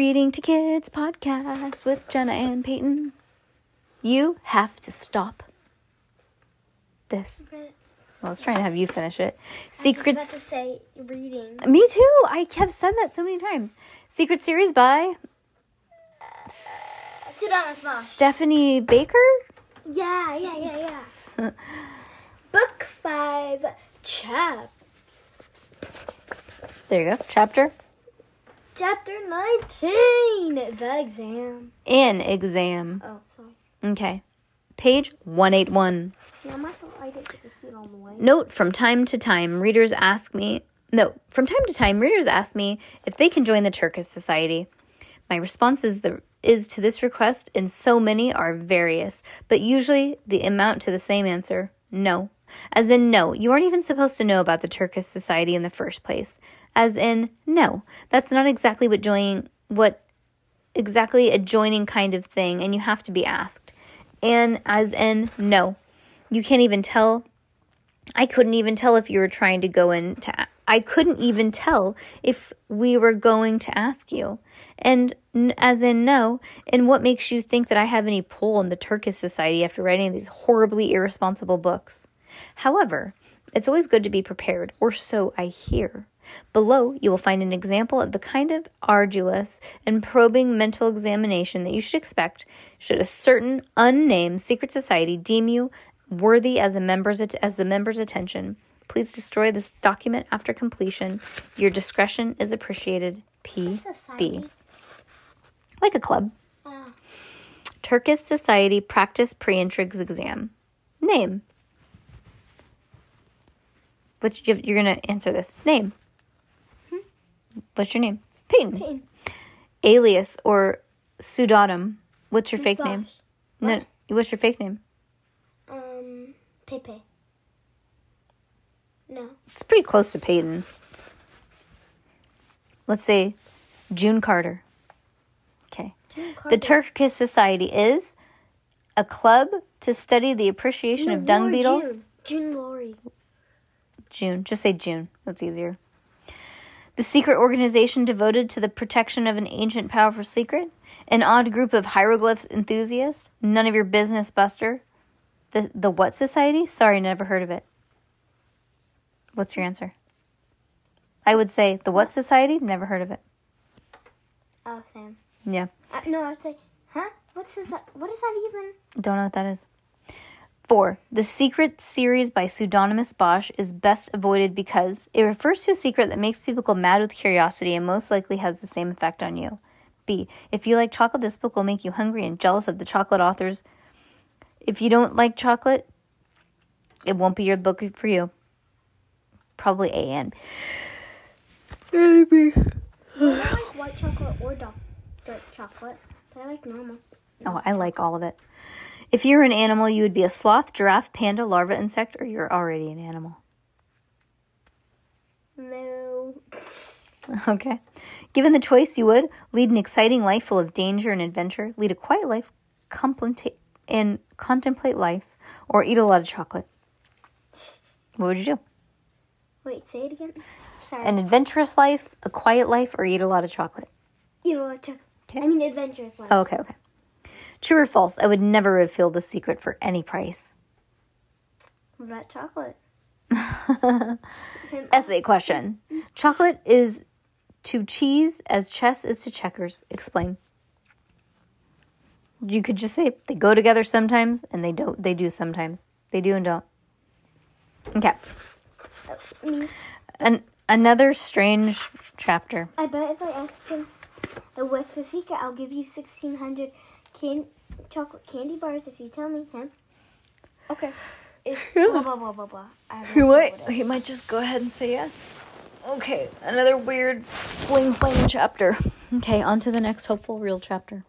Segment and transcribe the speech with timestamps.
[0.00, 3.12] Reading to Kids podcast with Jenna and Peyton.
[4.00, 5.42] You have to stop
[7.10, 7.46] this.
[8.22, 9.38] I was trying to have you finish it.
[9.70, 10.26] Secrets.
[10.26, 11.58] say reading.
[11.66, 12.14] Me too.
[12.24, 13.76] I have said that so many times.
[14.08, 15.16] Secret series by
[16.48, 17.96] Sit on a spot.
[17.96, 19.18] Stephanie Baker.
[19.84, 20.78] Yeah, yeah, yeah,
[21.38, 21.50] yeah.
[22.52, 23.66] Book five,
[24.02, 24.72] chap.
[26.88, 27.22] There you go.
[27.28, 27.70] Chapter
[28.80, 31.72] Chapter 19, the exam.
[31.84, 33.02] An exam.
[33.04, 33.50] Oh, sorry.
[33.84, 34.22] Okay.
[34.78, 36.14] Page 181.
[36.46, 36.94] Yeah, my fault.
[36.98, 38.12] I didn't get to sit on the way.
[38.18, 42.54] Note from time to time, readers ask me, no, from time to time, readers ask
[42.54, 44.66] me if they can join the Terces Society.
[45.28, 50.16] My response is, the, is to this request, and so many are various, but usually
[50.26, 52.30] the amount to the same answer no.
[52.72, 55.70] As in, no, you aren't even supposed to know about the Terces Society in the
[55.70, 56.38] first place.
[56.74, 60.02] As in, no, that's not exactly what joining, what
[60.74, 63.72] exactly a joining kind of thing, and you have to be asked.
[64.22, 65.76] And as in, no,
[66.30, 67.24] you can't even tell
[68.14, 70.46] I couldn't even tell if you were trying to go in to.
[70.66, 74.38] I couldn't even tell if we were going to ask you.
[74.78, 75.14] And
[75.58, 76.40] as in, no.
[76.72, 79.82] And what makes you think that I have any pull in the Terces Society after
[79.82, 82.06] writing these horribly irresponsible books?
[82.56, 83.14] However,
[83.52, 86.06] it's always good to be prepared, or so I hear.
[86.52, 91.64] Below, you will find an example of the kind of arduous and probing mental examination
[91.64, 92.44] that you should expect
[92.78, 95.70] should a certain unnamed secret society deem you
[96.08, 98.56] worthy as a member's at- as the member's attention.
[98.88, 101.20] Please destroy this document after completion.
[101.56, 103.22] Your discretion is appreciated.
[103.44, 104.44] P.B.
[105.80, 106.30] Like a club.
[106.66, 106.92] Oh.
[107.82, 110.50] Terces Society Practice Pre-Intrigues Exam.
[111.00, 111.42] Name.
[114.20, 115.52] Which you- you're gonna answer this.
[115.64, 115.92] Name.
[117.80, 118.20] What's your name?
[118.50, 118.72] Peyton.
[118.78, 119.02] Peyton.
[119.84, 120.80] Alias or
[121.18, 121.98] pseudonym.
[122.28, 123.06] What's your fake name?
[123.58, 123.82] No.
[124.08, 124.80] What's your fake name?
[125.66, 126.34] Um,
[126.66, 127.02] Pepe.
[129.08, 129.30] No.
[129.46, 130.64] It's pretty close to Peyton.
[132.86, 133.34] Let's say
[133.94, 134.62] June Carter.
[135.72, 135.94] Okay.
[136.14, 136.50] June Carter.
[136.50, 138.12] The Terces Society is
[138.94, 139.48] a club
[139.80, 141.94] to study the appreciation of dung beetles.
[141.94, 142.04] June.
[142.24, 142.94] June Lori.
[144.10, 144.44] June.
[144.44, 145.08] Just say June.
[145.24, 145.78] That's easier.
[147.00, 150.70] The secret organization devoted to the protection of an ancient, powerful secret.
[151.08, 153.30] An odd group of hieroglyphs enthusiasts.
[153.40, 154.82] None of your business, Buster.
[155.52, 156.66] The the what society?
[156.66, 157.64] Sorry, never heard of it.
[159.32, 159.94] What's your answer?
[161.24, 162.58] I would say the what society?
[162.58, 163.20] Never heard of it.
[164.66, 165.16] Oh, Sam.
[165.46, 165.68] Yeah.
[165.90, 166.58] Uh, no, I would say,
[166.88, 167.08] huh?
[167.32, 167.72] What's this?
[167.94, 168.72] What is that even?
[169.00, 169.64] Don't know what that is.
[170.70, 175.74] Four, the secret series by pseudonymous Bosch is best avoided because it refers to a
[175.74, 179.20] secret that makes people go mad with curiosity and most likely has the same effect
[179.20, 179.58] on you.
[180.06, 182.84] B, if you like chocolate, this book will make you hungry and jealous of the
[182.84, 183.64] chocolate authors.
[184.60, 185.88] If you don't like chocolate,
[187.04, 188.30] it won't be your book for you.
[189.56, 190.32] Probably A and
[191.92, 192.30] I don't
[193.26, 194.76] like white chocolate or dark,
[195.26, 195.96] dark chocolate,
[196.32, 196.98] but I like normal.
[197.44, 198.36] Oh, I like all of it.
[199.12, 202.52] If you're an animal, you would be a sloth, giraffe, panda, larva, insect, or you're
[202.52, 203.38] already an animal.
[205.56, 206.34] No.
[207.46, 207.80] Okay.
[208.32, 211.92] Given the choice, you would lead an exciting life full of danger and adventure, lead
[211.92, 212.50] a quiet life,
[212.88, 213.56] contemplate
[213.86, 215.36] and contemplate life,
[215.68, 216.66] or eat a lot of chocolate.
[218.16, 218.58] What would you do?
[219.64, 220.32] Wait, say it again.
[220.82, 221.06] Sorry.
[221.06, 223.88] An adventurous life, a quiet life, or eat a lot of chocolate?
[224.44, 225.04] Eat a lot of chocolate.
[225.28, 225.40] Okay.
[225.42, 226.28] I mean, adventurous life.
[226.32, 226.74] Oh, okay, okay.
[227.60, 228.18] True or false?
[228.18, 230.54] I would never reveal the secret for any price.
[231.96, 232.76] What about chocolate?
[234.92, 235.78] Essay question.
[236.14, 237.04] Chocolate is
[237.64, 239.84] to cheese as chess is to checkers.
[239.90, 240.38] Explain.
[242.44, 245.84] You could just say they go together sometimes and they don't they do sometimes.
[246.10, 246.64] They do and don't.
[247.94, 248.14] Okay.
[250.18, 252.68] An, another strange chapter.
[252.78, 253.86] I bet if I asked him,
[254.54, 256.70] what's the secret, I'll give you 1,600
[257.18, 257.46] can-
[257.88, 259.70] chocolate candy bars if you tell me, him.
[260.68, 260.92] Okay.
[261.44, 262.66] It's blah, blah, blah, blah, blah.
[262.90, 265.28] I have no clue what he might just go ahead and say yes.
[265.88, 268.76] Okay, another weird fling fling chapter.
[269.14, 271.04] Okay, on to the next hopeful real chapter.